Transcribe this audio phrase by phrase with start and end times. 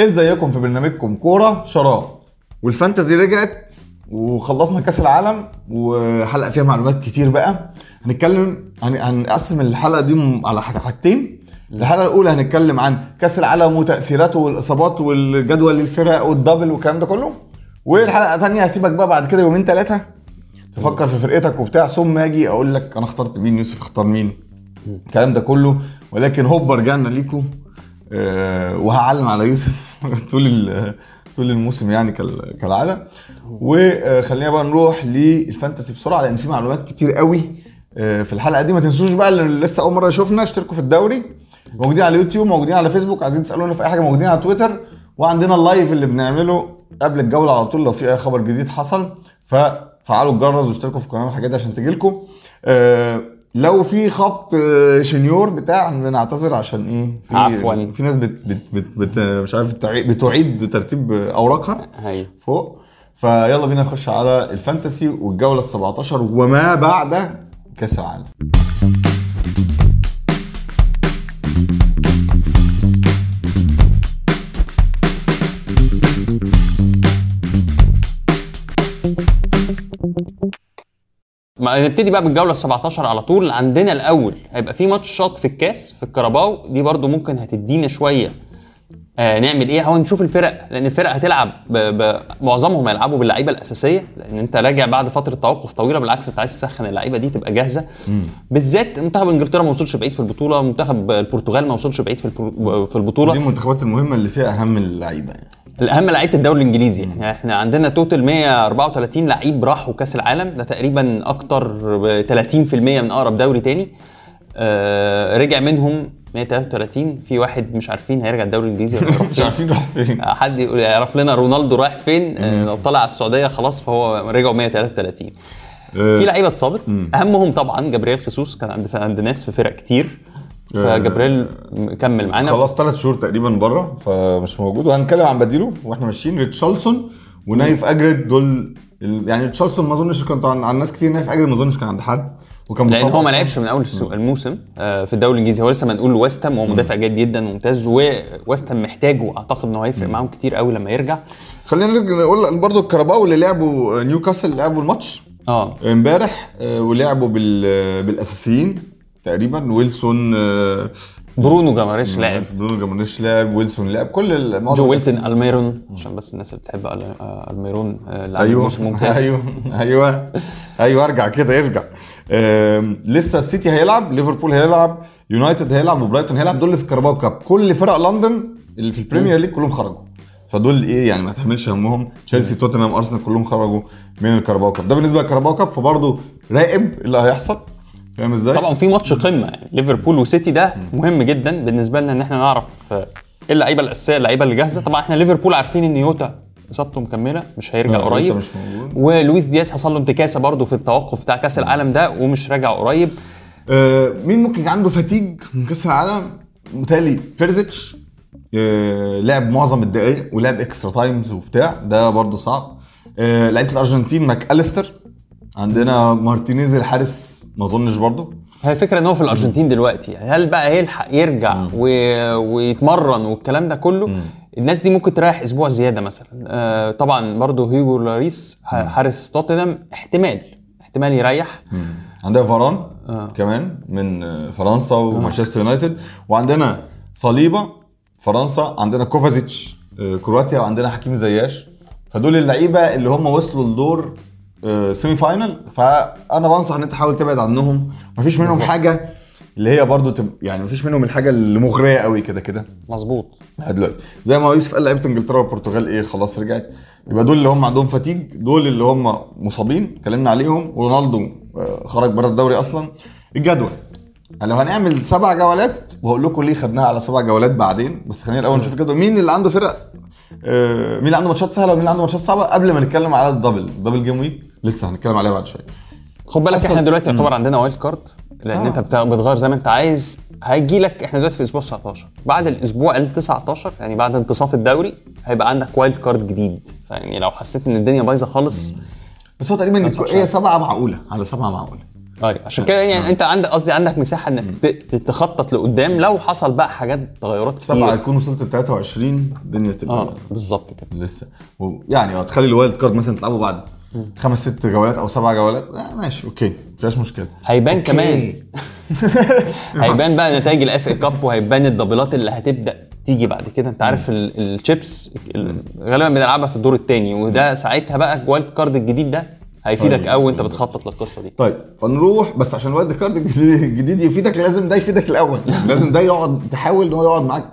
[0.00, 2.04] ازيكم في برنامجكم كورة شراب.
[2.62, 3.74] والفانتزي رجعت
[4.10, 7.70] وخلصنا كأس العالم وحلقة فيها معلومات كتير بقى.
[8.06, 11.38] هنتكلم هن- هنقسم الحلقة دي على حاجتين.
[11.72, 17.32] الحلقة الأولى هنتكلم عن كأس العالم وتأثيراته والإصابات والجدول الفرق والدبل والكلام ده كله.
[17.84, 20.00] والحلقة الثانية هسيبك بقى بعد كده يومين ثلاثة
[20.76, 21.86] تفكر في فرقتك وبتاع.
[21.86, 24.32] ثم أجي أقول لك أنا اخترت مين يوسف اختار مين.
[24.86, 25.76] الكلام ده كله.
[26.12, 27.44] ولكن هوب رجعنا ليكم.
[28.12, 29.98] وهعلم على يوسف
[30.30, 30.72] طول
[31.36, 33.06] طول الموسم يعني كال- كالعادة.
[33.50, 37.42] وخلينا بقى نروح لل fantasy بسرعة لأن في معلومات كتير قوي
[37.98, 38.72] آه، في الحلقة دي.
[38.72, 41.22] ما تنسوش بقى اللي لسه أول مرة يشوفنا اشتركوا في الدوري.
[41.74, 44.80] موجودين على اليوتيوب موجودين على فيسبوك عايزين تسألونا في أي حاجة موجودين على تويتر.
[45.18, 46.68] وعندنا ال live اللي بنعمله
[47.02, 49.10] قبل الجولة على طول لو في أي خبر جديد حصل.
[49.44, 52.22] ففعلوا الجرس واشتركوا في القناه والحاجات دي عشان تجيلكم
[52.64, 53.20] آه،
[53.56, 57.92] لو في خبط آه، شنيور بتاع نعتذر عشان إيه؟ في عفواً.
[57.92, 62.78] في ناس بت بت بت بت مش عارف بتعي- بتعيد ترتيب أوراقها هي فوق.
[63.16, 67.30] فيلا بينا نخش على الفانتسي والجولة ال 17 وما بعد
[67.78, 68.24] كأس العالم.
[81.66, 83.50] ما نبتدي بقى بالجولة ال 17 على طول.
[83.50, 88.30] عندنا الأول هيبقى في ماتشات في الكاس في ال Carabao دي برضو ممكن هتدينا شوية
[89.18, 91.78] آه نعمل إيه؟ هو نشوف الفرق لأن الفرق هتلعب ب...
[91.78, 92.20] ب...
[92.40, 96.86] معظمهم هيلعبوا باللعيبة الأساسية لأن أنت راجع بعد فترة توقف طويلة بالعكس أنت عايز تسخن
[96.86, 97.84] اللعيبة دي تبقى جاهزة.
[98.50, 102.86] بالذات منتخب إنجلترا ما وصلش بعيد في البطولة منتخب البرتغال ما وصلش بعيد في البرو...
[102.86, 103.32] في البطولة.
[103.32, 105.48] دي المنتخبات المهمة اللي فيها أهم اللعيبة يعني.
[105.82, 107.02] الأهم لعيبة الدوري الإنجليزي.
[107.02, 110.56] يعني إحنا عندنا total 134 لعيب راحوا كأس العالم.
[110.56, 113.88] ده تقريبا أكتر ب 30% من أقرب دوري تاني.
[114.56, 119.44] آه رجع منهم 133 في واحد مش عارفين هيرجع الدوري الإنجليزي ولا مش فين.
[119.44, 120.20] عارفين راح فين.
[120.20, 122.38] آه، حد يقول- يعرف لنا رونالدو رايح فين.
[122.38, 125.30] آه لو طلع على السعودية خلاص فهو رجعوا 133
[125.96, 126.80] آه، في لعيبة اتصابت.
[127.14, 128.56] أهمهم طبعا جبريل خيسوس.
[128.56, 130.18] كان عند عند ناس في فرق كتير.
[130.74, 131.46] فجبريل
[131.98, 132.50] كمل معانا.
[132.50, 134.86] خلاص ثلاث شهور تقريبا بره فمش موجود.
[134.86, 137.10] وهنتكلم عن بديله وإحنا ماشيين ريتشارلسون
[137.46, 141.78] ونايف اجرد دول يعني ريتشارلسون ما أظنش كنت عن, ناس كتير نايف اجرد ما أظنش
[141.78, 142.32] كان عند حد.
[142.70, 143.30] وكان لأن هو ما.
[143.30, 145.62] لعبش من أول الموسم آه، في الدوري الإنجليزي.
[145.62, 149.80] هو لسه منقول لويست هام وهو مدافع جيد جدا ممتاز وويست هام محتاجه اعتقد انه
[149.80, 151.18] هيفرق معاهم كتير قوي لما يرجع.
[151.64, 155.76] خلينا نقول برضو الكاراباو اللي لعبوا نيوكاسل لعبوا الماتش آه.
[155.84, 158.95] امبارح آه، ولعبوا بال بالأساسيين.
[159.26, 160.90] تقريبا ويلسون آه،
[161.38, 162.42] برونو جيماريش لعب.
[162.58, 164.86] برونو جيماريش لعب ويلسون لعب كل جو.
[164.86, 168.62] ويلسون ألميرون عشان بس الناس اللي بتحب آه، ألميرون آه، لاعب أيوه.
[168.62, 169.16] موسم ممتاز.
[169.16, 169.40] أيوه.
[169.72, 170.32] أيوه.
[170.80, 171.82] أيوه أرجع كده ارجع
[173.04, 174.98] لسه السيتي هيلعب ليفربول هيلعب
[175.30, 177.32] يونايتد هيلعب وبرايتون هيلعب دول اللي في الكاراباو كاب.
[177.32, 178.48] كل فرق لندن
[178.78, 179.96] اللي في البريمير ليج كلهم خرجوا.
[180.48, 182.08] فدول إيه يعني ما تحملش همهم.
[182.26, 183.80] تشيلسي توتنهام أرسنال كلهم خرجوا
[184.20, 184.88] من الكاراباو كاب.
[184.88, 186.18] ده بالنسبة للكاراباو كاب فبرضه
[186.52, 187.58] راقب اللي هيحصل.
[188.18, 189.46] فاهم إزاي؟ طبعا في ماتش قمة.
[189.46, 193.06] يعني ليفربول وسيتي ده مهم جدا بالنسبة لنا إن إحنا نعرف آه، إيه
[193.54, 194.80] اللعيبة الأساسية اللعيبة اللي جاهزة.
[194.80, 196.34] طبعا إحنا ليفربول عارفين إن جوتا
[196.70, 198.36] إصابته مكملة مش هيرجع قريب.
[198.36, 198.90] مش موجود.
[198.94, 203.08] ولويس دياز حصل له انتكاسة برضه في التوقف بتاع كأس العالم ده ومش راجع قريب.
[203.70, 206.30] آه، مين ممكن عنده fatigue من كأس العالم؟
[206.74, 207.96] متهيألي بيريزيتش
[208.54, 211.74] آه، لعب معظم الدقايق ولعب extra times وبتاع.
[211.84, 212.76] ده برضه صعب.
[213.18, 214.92] آه، لعيبة الأرجنتين ماك أليستر.
[215.56, 220.12] عندنا مارتينيز الحارس ما اظنش برضه هي الفكرة إن هو في الأرجنتين دلوقتي.
[220.12, 221.86] يعني هل بقى هيلحق يرجع و...
[222.36, 224.20] ويتمرن والكلام ده كله؟
[224.58, 226.26] الناس دي ممكن تريح أسبوع زيادة مثلا.
[226.46, 230.40] آه طبعا برضه هوجو لوريس حارس توتنهام احتمال
[230.80, 231.62] احتمال يريح.
[232.24, 232.78] عندنا فاران
[233.08, 233.26] آه.
[233.26, 236.00] كمان من آه، فرنسا ومانشستر يونايتد.
[236.28, 236.82] وعندنا
[237.14, 237.66] صليبة
[238.20, 241.66] فرنسا عندنا كوفازيتش آه، كرواتيا وعندنا حكيم زياش.
[242.10, 244.35] فدول اللعيبة اللي هم وصلوا لدور آه،
[244.92, 247.90] semi final فأنا بنصح إن أنت تحاول تبعد عنهم.
[248.18, 249.08] مفيش منهم حاجة
[249.56, 250.28] اللي هي برضو تب...
[250.42, 252.64] يعني مفيش منهم الحاجة اللي مغرية قوي كده كده.
[252.88, 253.26] مظبوط.
[253.70, 253.94] دلوقتي.
[254.26, 256.70] زي ما يوسف قال لعيبة إنجلترا والبرتغال إيه خلاص رجعت.
[257.10, 258.36] يبقى دول اللي هم عندهم fatigue.
[258.36, 259.94] دول اللي هم مصابين.
[259.98, 260.72] اتكلمنا عليهم.
[260.74, 261.28] ورونالدو
[261.58, 262.88] آه، خرج بره الدوري أصلا.
[263.36, 263.70] الجدول.
[264.42, 268.58] لو هنعمل سبع جولات وهقول لكم ليه خدناها على سبع جولات بعدين بس خلينا الأول
[268.58, 268.96] نشوف الجدول.
[268.96, 269.86] مين اللي عنده فرق؟ آه،
[270.32, 273.32] مين اللي عنده ماتشات سهلة ومين اللي عنده ماتشات صعبة؟ قبل ما نتكلم على ال
[273.32, 273.58] double.
[273.58, 275.62] ال double game week لسه هنتكلم عليها بعد شوية.
[276.26, 277.98] خد بالك إحنا دلوقتي يعتبر عندنا wild card
[278.44, 278.66] لأن آه.
[278.68, 280.20] أنت بتغير زي ما أنت عايز.
[280.44, 284.94] هيجي لك إحنا دلوقتي في أسبوع 19 بعد الأسبوع ال 19 يعني بعد انتصاف الدوري
[285.24, 286.68] هيبقى عندك wild card جديد.
[286.88, 288.70] فيعني لو حسيت إن الدنيا بايظة خالص.
[289.40, 290.14] بس هو تقريبا 15.
[290.16, 290.98] هي سبعة معقولة.
[291.10, 291.80] على سبعة معقولة.
[292.24, 294.44] أيوه عشان كده يعني انت عندك قصدي عندك مساحة انك
[295.06, 296.00] تخطط لقدام.
[296.00, 297.76] لو حصل بقى حاجات تغيرات كتير.
[297.84, 301.02] هيكون وصلت ل 23 الدنيا تبقى آه بالظبط كده.
[301.04, 301.26] لسه.
[301.88, 303.60] يعني آه تخلي ال wild card مثلا تلعبه بعد
[304.18, 307.26] خمس ست جولات أو سبع جولات آه ماشي okay مفيهاش مشكلة.
[307.46, 307.92] هيبان okay.
[307.92, 308.34] كمان.
[309.82, 313.70] هيبان بقى نتائج ال FA Cup وهيبان ال doubleات اللي هتبدأ تيجي بعد كده.
[313.70, 318.50] انت عارف ال- الشيبس ال- غالبا بنلعبها في الدور الثاني وده ساعتها بقى ال wild
[318.50, 319.35] card الجديد ده
[319.66, 320.54] هيفيدك أيوة، قوي وأنت بالظبط.
[320.54, 321.32] بتخطط للقصة دي.
[321.36, 325.38] طيب فنروح بس عشان ال wild card الجديد يفيدك لازم ده يفيدك الأول.
[325.68, 327.44] لازم ده يقعد تحاول إن هو يقعد معاك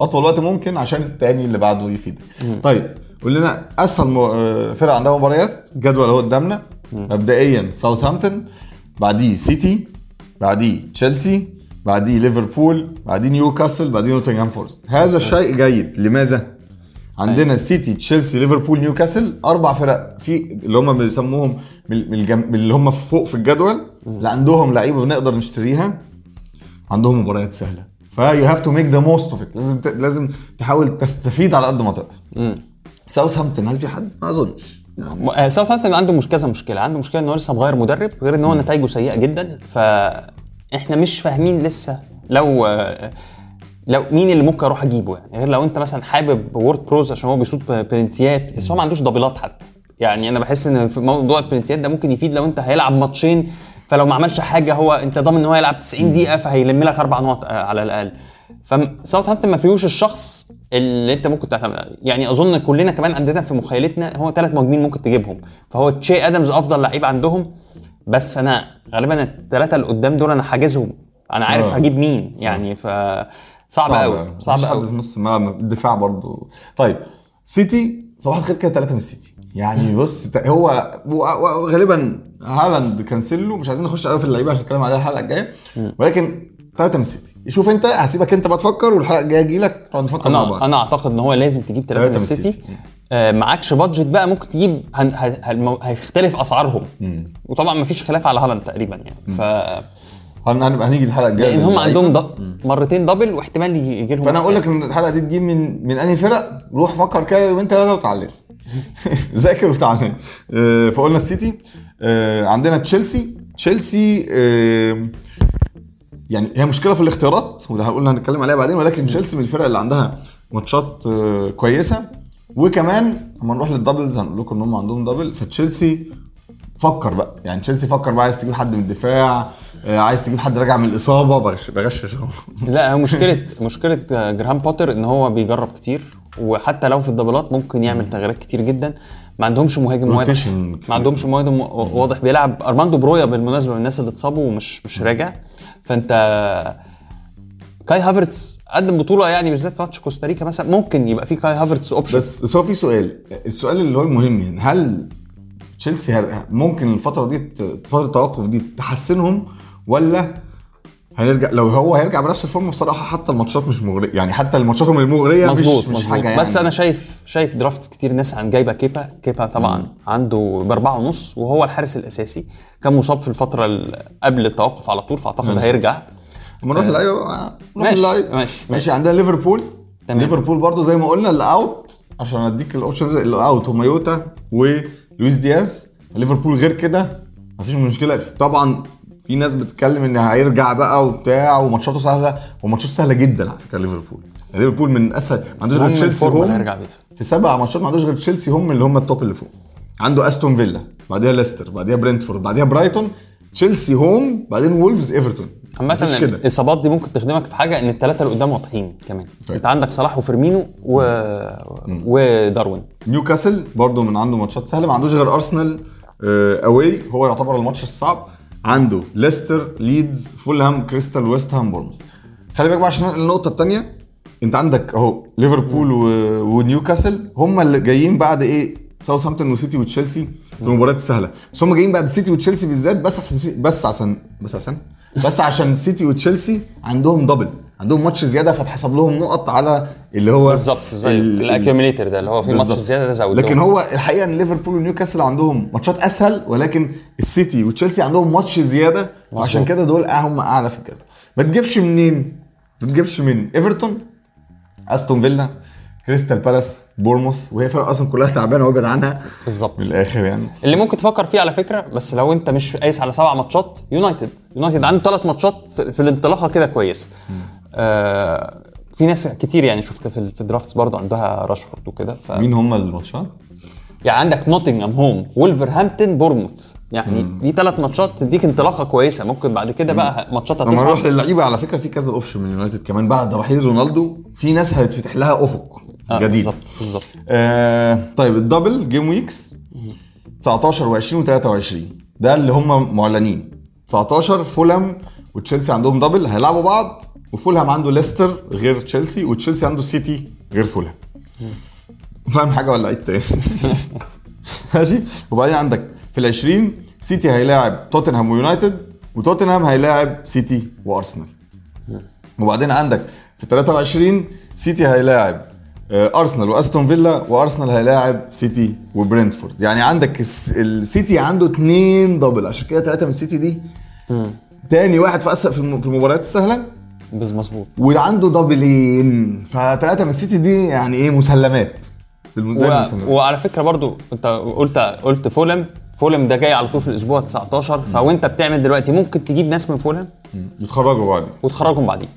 [0.00, 2.18] أطول وقت ممكن عشان التاني اللي بعده يفيدك.
[2.62, 6.62] طيب قول لنا أسهل آه، فرق عندها مباريات جدول أهو قدامنا.
[6.92, 8.44] مبدئيا ساوثهامبتون
[9.00, 9.88] بعديه سيتي
[10.40, 11.48] بعديه تشيلسي
[11.86, 14.80] بعديه ليفربول بعديه نيوكاسل بعديه نوتنغهام فورست.
[14.88, 15.98] هذا الشيء جيد.
[15.98, 16.46] لماذا؟
[17.20, 21.58] عندنا سيتي تشيلسي ليفربول نيوكاسل أربع فرق في اللي هم بيسموهم
[21.88, 22.54] من الجم...
[22.54, 23.86] اللي هم فوق في الجدول.
[24.06, 25.98] اللي عندهم لعيبة بنقدر نشتريها.
[26.90, 27.84] عندهم مباريات سهلة.
[28.10, 29.86] ف you have to make the most of it لازم ت...
[29.86, 30.28] لازم
[30.58, 32.14] تحاول تستفيد على قد ما تقدر.
[33.06, 34.80] ساوثهامبتون هل في حد؟ ما أظنش.
[34.98, 36.80] يعني ساوثهامبتون عنده مش كذا مشكلة.
[36.80, 39.58] عنده مشكلة إن هو لسه مغير مدرب غير إن هو نتائجه سيئة جدا.
[39.74, 41.98] فإحنا مش فاهمين لسه
[42.30, 43.10] لو آه،
[43.86, 47.30] لو مين اللي ممكن أروح اجيبه يعني؟ غير لو انت مثلا حابب وورد بروز عشان
[47.30, 49.64] هو بيصوت بلنتيات بس هو ما عندوش doubleات حتى.
[50.00, 53.52] يعني أنا بحس إن في موضوع البلنتيات ده ممكن يفيد لو أنت هيلعب ماتشين
[53.88, 57.20] فلو ما عملش حاجة هو أنت ضامن إن هو يلعب 90 دقيقة فهيلم لك أربع
[57.20, 58.12] نقط آه، على الأقل.
[58.64, 61.96] فساوثهامبتون ما فيهوش الشخص اللي أنت ممكن تعتمد عليه.
[62.02, 65.40] يعني أظن كلنا كمان عندنا في مخيلتنا هو ثلاث مهاجمين ممكن تجيبهم.
[65.70, 67.50] فهو تشي آدمز أفضل لعيب عندهم
[68.06, 70.92] بس أنا غالبا الثلاثه اللي قدام دول أنا حاجزهم.
[71.32, 71.76] أنا عارف آه.
[71.76, 72.86] هجيب مين يعني ف
[73.70, 76.96] صعب قوي صعب مفيش حد قوي في نص الملعب الدفاع برضو طيب
[77.44, 79.34] سيتي صباح الخير كده ثلاثة من السيتي.
[79.54, 80.90] يعني بص هو
[81.72, 85.52] غالبا هالاند كانسيلو مش عايزين نخش قوي في اللعيبة عشان نتكلم عليها الحلقة الجاية.
[85.98, 87.34] ولكن ثلاثة من السيتي.
[87.48, 90.62] شوف أنت هسيبك أنت بقى تفكر والحلقة الجاية أجي لك نقعد نفكر مع أنا بعض.
[90.62, 92.60] أنا أعتقد إن هو لازم تجيب ثلاثة من السيتي.
[93.12, 96.82] آه معكش budget بقى ممكن تجيب هن هن هن هيختلف أسعارهم.
[97.44, 99.36] وطبعا ما فيش خلاف على هالاند تقريبا يعني.
[99.36, 99.82] ف هن- هنبقى
[100.46, 101.78] هنيجي الحلقة الجاية لأن هم.
[101.78, 102.30] عندهم ض...
[102.64, 106.16] مرتين double واحتمال يجي لهم فأنا أقول لك إن الحلقة دي تجيب من من أنهي
[106.16, 108.28] فرق؟ روح فكر كده يومين ثلاثة وتعلم.
[109.34, 110.14] ذاكر وتعلم.
[110.54, 111.52] آه، فقلنا السيتي.
[112.02, 113.34] آه، عندنا تشيلسي.
[113.56, 115.08] تشيلسي آه،
[116.30, 119.78] يعني هي مشكلة في الاختيارات وده هنقول هنتكلم عليها بعدين ولكن تشيلسي من الفرق اللي
[119.78, 120.18] عندها
[120.52, 121.04] ماتشات
[121.56, 122.04] كويسة.
[122.56, 125.34] وكمان لما نروح لل doubles هنقول لكم إن هم عندهم double.
[125.34, 126.06] فتشيلسي
[126.78, 127.34] فكر بقى.
[127.44, 129.50] يعني تشيلسي فكر بقى عايز تجيب حد من الدفاع.
[129.84, 132.26] عايز تجيب حد راجع من الإصابة بغش بغشش أهو.
[132.74, 136.00] لا هو مشكله مشكلة جراهام بوتر إن هو بيجرب كتير
[136.40, 138.94] وحتى لو في ال doubleات ممكن يعمل تغييرات كتير جدا.
[139.38, 140.46] ما عندهمش مهاجم واضح.
[140.88, 140.94] ما.
[140.94, 142.18] عندهمش مهاجم واضح.
[142.18, 145.32] بيلعب أرماندو برويا بالمناسبة من الناس اللي اتصابوا ومش مش راجع.
[145.84, 146.12] فأنت
[147.88, 150.70] كاي هافرتس قدم بطولة يعني بالذات في ماتش كوستاريكا مثلا.
[150.70, 153.18] ممكن يبقى في كاي هافرتس option بس بس هو في سؤال.
[153.46, 155.08] السؤال اللي هو المهم هنا هل
[155.78, 157.50] تشيلسي ممكن الفترة دي
[157.84, 159.44] فترة التوقف دي تحسنهم
[159.94, 160.34] ولا
[161.16, 164.10] هنرجع لو هو هيرجع بنفس ال form بصراحة حتى الماتشات مش مغرية.
[164.14, 166.12] يعني حتى الماتشات المغريه مظبوط مش مش مظبوط.
[166.12, 166.40] حاجة يعني.
[166.40, 169.08] بس أنا شايف شايف drafts كتير ناس عن جايبة كيبا.
[169.22, 172.44] كيبا طبعا عنده بأربعة ونص وهو الحارس الأساسي.
[172.82, 175.58] كان مصاب في الفترة ال- قبل التوقف على طول فأعتقد.
[175.58, 176.02] هيرجع.
[176.64, 177.52] أما نروح للعيبة بقى.
[177.76, 178.90] نروح ماشي، ماشي، ماشي, ماشي.
[178.90, 179.62] عندنا ليفربول.
[180.08, 180.20] تمام.
[180.20, 184.26] ليفربول برضو زي ما قلنا اللي out عشان أديك ال options اللي out هم يوتا
[184.52, 185.88] ولويس دياز.
[186.14, 187.20] ليفربول غير كده
[187.58, 188.20] مفيش مشكلة.
[188.38, 188.82] طبعا
[189.30, 194.20] في ناس بتتكلم إن هيرجع بقى وبتاع وماتشاته سهلة وماتشاته سهلة جدا على فكرة ليفربول.
[194.54, 196.76] ليفربول من أسهل ما عندوش غير تشيلسي بيها.
[197.16, 199.48] في سبع ماتشات ما عندوش غير تشيلسي هم اللي هم ال top اللي فوق.
[200.00, 203.08] عنده أستون فيلا بعديها ليستر بعديها برنتفورد بعديها برايتون
[203.54, 205.46] تشيلسي home بعدين وولفز إيفرتون.
[205.80, 209.26] عامة الإصابات دي ممكن تخدمك في حاجة إن الثلاثه اللي قدام واضحين كمان.
[209.48, 209.56] طيب.
[209.56, 211.02] أنت عندك صلاح وفيرمينو و...
[211.88, 212.82] وداروين.
[213.06, 215.78] نيوكاسل برضه من عنده ماتشات سهلة ما عندوش غير أرسنال
[216.24, 218.26] آه، away هو يعتبر الماتش الصعب.
[218.64, 221.98] عنده ليستر ليدز فولهام كريستال ويست هام بورنموث.
[222.54, 223.98] خلي بالك بقى عشان النقطة الثانية
[224.42, 225.92] انت عندك اهو ليفربول.
[226.42, 231.30] ونيوكاسل هم اللي جايين بعد إيه؟ ساوثهامبتون وسيتي وتشيلسي في المباريات السهلة.
[231.52, 234.76] بس هم جايين بعد سيتي وتشيلسي بالذات بس عشان بس عشان بس عشان
[235.24, 237.48] بس عشان سيتي وتشيلسي عندهم double
[237.80, 242.18] عندهم ماتش زياده فاتحسب لهم نقط على اللي هو بالظبط زي ال- ال accumulator ده
[242.18, 242.72] اللي هو في ماتش.
[242.72, 248.02] زيادة ده زود لكن هو الحقيقة إن ليفربول ونيوكاسل عندهم ماتشات أسهل ولكن السيتي وتشيلسي
[248.02, 250.98] عندهم ماتش زيادة وعشان كده دول هم أعلى في الجدول.
[251.36, 252.36] ما تجيبش منين؟
[252.82, 253.98] ما تجيبش من إيفرتون
[254.88, 255.48] أستون فيلا
[256.06, 259.22] كريستال بالاس بورنموث وهي فرق أصلا كلها تعبانة وأبعد عنها.
[259.44, 259.78] بالظبط.
[259.78, 260.48] من الآخر يعني.
[260.64, 264.28] اللي ممكن تفكر فيه على فكرة بس لو أنت مش قايس على سبع ماتشات يونايتد.
[264.56, 267.06] يونايتد عنده ثلاث ماتشات في في الانطلاقة كده كويسة.
[267.74, 268.62] آه
[268.96, 272.32] في ناس كتير يعني شفت في في ال drafts برضه عندها راشفورد وكده ف...
[272.32, 273.26] مين هم الماتشات؟
[274.04, 279.24] يعني عندك نوتنغهام home ولفرهامبتون بورنموث يعني دي ثلاث ماتشات تديك انطلاقة كويسة.
[279.24, 282.50] ممكن بعد كده بقى ماتشات لما نروح هتصعب للعيبة على فكرة في كذا option من
[282.50, 283.08] يونايتد كمان.
[283.08, 286.32] بعد رحيل رونالدو في ناس هيتفتح لها أفق آه، جديد.
[286.44, 287.02] بالظبط بالظبط.
[287.28, 289.54] آه طيب ال double game weeks
[290.40, 291.74] 19 و20 و23
[292.20, 293.50] ده اللي هم معلنين.
[293.86, 294.98] 19 فولهام
[295.34, 297.04] وتشيلسي عندهم double هيلعبوا بعض.
[297.32, 300.94] وفولهام عنده ليستر غير تشيلسي وتشيلسي عنده سيتي غير فولهام.
[302.34, 303.20] فاهم حاجة ولا عيد تاني
[304.74, 305.00] ماشي.
[305.30, 308.78] وبعدين عندك في ال 20 سيتي هيلاعب توتنهام ويونايتد
[309.14, 311.26] وتوتنهام هيلاعب سيتي وأرسنال.
[312.38, 313.02] وبعدين عندك
[313.38, 315.44] في 23 سيتي هيلاعب
[315.90, 319.60] آه، أرسنال وأستون فيلا وأرسنال هيلاعب سيتي وبرنتفورد.
[319.62, 323.58] يعني عندك الس- السيتي عنده اتنين double عشان كده ثلاثة من السيتي دي
[324.70, 326.64] تاني واحد في في المباريات السهلة.
[327.12, 327.66] بس مظبوط.
[327.78, 331.86] وعنده دبلين فثلاثة من السيتي دي يعني إيه مسلمات.
[332.36, 332.82] و...
[333.08, 335.66] وعلى فكرة برضو أنت قلت قلت فولهام.
[335.98, 339.78] فولهام ده جاي على طول في الأسبوع 19 فوأنت بتعمل دلوقتي ممكن تجيب ناس من
[339.78, 340.08] فولهام؟
[340.60, 341.28] يتخرجوا بعدين.
[341.42, 342.08] وتخرجهم بعدين.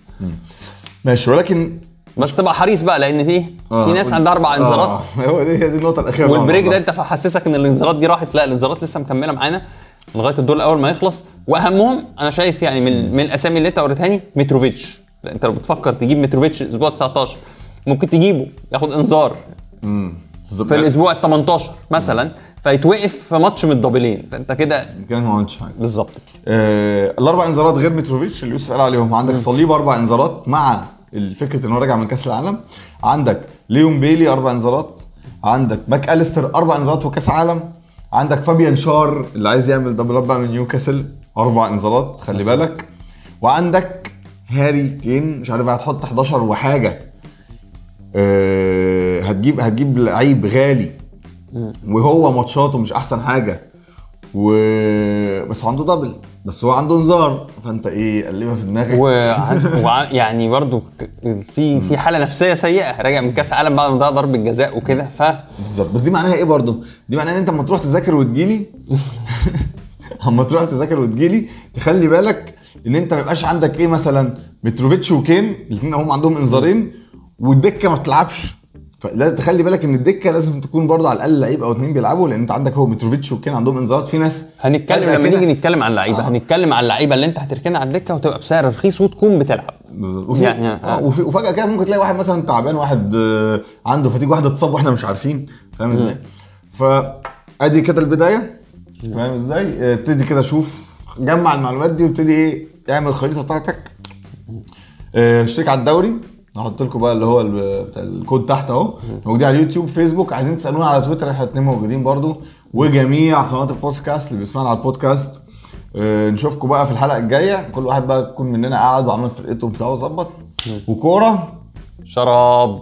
[1.05, 1.77] ماشي ولكن
[2.17, 5.03] بس تبقى حريص بقى لأن في آه، في ناس عندها أربع انذارات.
[5.17, 8.05] آه، هو دي دي النقطة الأخيرة وال break ده ده أنت فحسسك إن الانذارات دي
[8.07, 8.35] راحت.
[8.35, 9.62] لا الانذارات لسه مكملة معانا.
[10.15, 11.25] لغاية الدور الأول ما يخلص.
[11.48, 15.51] وأهمهم أنا شايف يعني من من الأسامي اللي أنت وريتها لي متروفيتش لا، أنت لو
[15.51, 17.38] بتفكر تجيب متروفيتش الأسبوع 19
[17.88, 19.36] ممكن تجيبه ياخد إنذار.
[20.67, 22.31] في الأسبوع ال 18 مثلا
[22.63, 25.72] فيتوقف في ماتش من الدبلين فأنت كده كان ما عملتش حاجة.
[25.79, 26.10] بالظبط.
[26.48, 29.13] آه الأربع إنذارات غير متروفيتش اللي يوسف قال عليهم.
[29.13, 30.83] عندك صليبا أربع إنذارات مع
[31.38, 32.60] فكرة ان هو راجع من كأس العالم.
[33.03, 35.01] عندك ليون بيلي أربع إنذارات.
[35.43, 37.60] عندك ماك أليستر أربع إنذارات وكأس عالم.
[38.13, 41.05] عندك فابيان شار اللي عايز يعمل double up من نيوكاسل
[41.38, 42.86] أربع انذارات خلي بالك.
[43.41, 44.12] وعندك
[44.48, 47.13] هاري كين مش عارف هتحط 11 وحاجة.
[48.15, 50.91] آه هتجيب هتجيب لعيب غالي.
[51.88, 53.73] وهو ماتشاته مش أحسن حاجة.
[54.34, 54.52] و
[55.50, 56.13] بس عنده دبل
[56.46, 57.48] بس هو عنده انذار.
[57.66, 59.00] فأنت إيه قلبها في دماغك.
[59.00, 59.82] وعن...
[59.84, 60.04] وع...
[60.04, 60.84] يعني برضو
[61.56, 63.02] في في حالة نفسية سيئة.
[63.02, 65.10] راجع من كأس عالم بعد ما ضيع ضربة جزاء وكده.
[65.20, 65.24] ف
[65.60, 65.92] بالظبط.
[65.92, 68.66] بس دي معناها إيه برضو؟ دي معناها إن أنت اما تروح تذاكر وتجيلي
[70.28, 72.56] اما تروح تذاكر وتجيلي تخلي بالك
[72.88, 75.44] إن أنت ما يبقاش عندك إيه مثلا متروفيتش وكين.
[75.72, 76.92] الاثنين هم عندهم انذارين.
[77.40, 78.56] والدكة ما بتلعبش.
[79.03, 82.39] فلازم تخلي بالك إن الدكة لازم تكون برضه على الأقل لعيب أو اثنين بيلعبوا لأن
[82.39, 86.19] أنت عندك هو متروفيتش وكين عندهم إنذارات في ناس هنتكلم لما نيجي نتكلم عن اللعيبة
[86.19, 86.29] آه.
[86.29, 90.43] هنتكلم عن اللعيبة اللي أنت هتركنها على الدكة وتبقى بسعر رخيص وتكون بتلعب بالظبط وفي
[90.43, 91.03] يعني- يعني آه.
[91.03, 94.91] وفي وفجأة كده ممكن تلاقي واحد مثلا تعبان واحد آه، عنده fatigue واحد اتصاب وإحنا
[94.91, 95.45] مش عارفين
[95.79, 96.17] فاهم إزاي؟
[96.74, 98.60] فادي كده البداية
[99.15, 100.86] فاهم إزاي؟ آه، ابتدي كده شوف
[101.19, 103.77] جمع المعلومات دي وابتدي إيه اعمل الخريطة بتاعتك
[105.15, 106.13] آه، اشترك على الدوري
[106.57, 107.43] هحط لكم بقى اللي هو
[107.83, 108.93] بتاع الكود تحت اهو.
[109.25, 112.36] موجودين على اليوتيوب فيسبوك عايزين تسألونا على تويتر إحنا الاثنين موجودين برضو.
[112.74, 115.41] وجميع قنوات البودكاست اللي بيسمعنا على البودكاست.
[115.95, 117.69] آه، نشوفكم بقى في الحلقة الجاية.
[117.75, 120.27] كل واحد بقى يكون مننا قاعد وعمل فرقته بتاعه ظبط
[120.88, 121.53] وكورة.
[122.03, 122.81] شراب.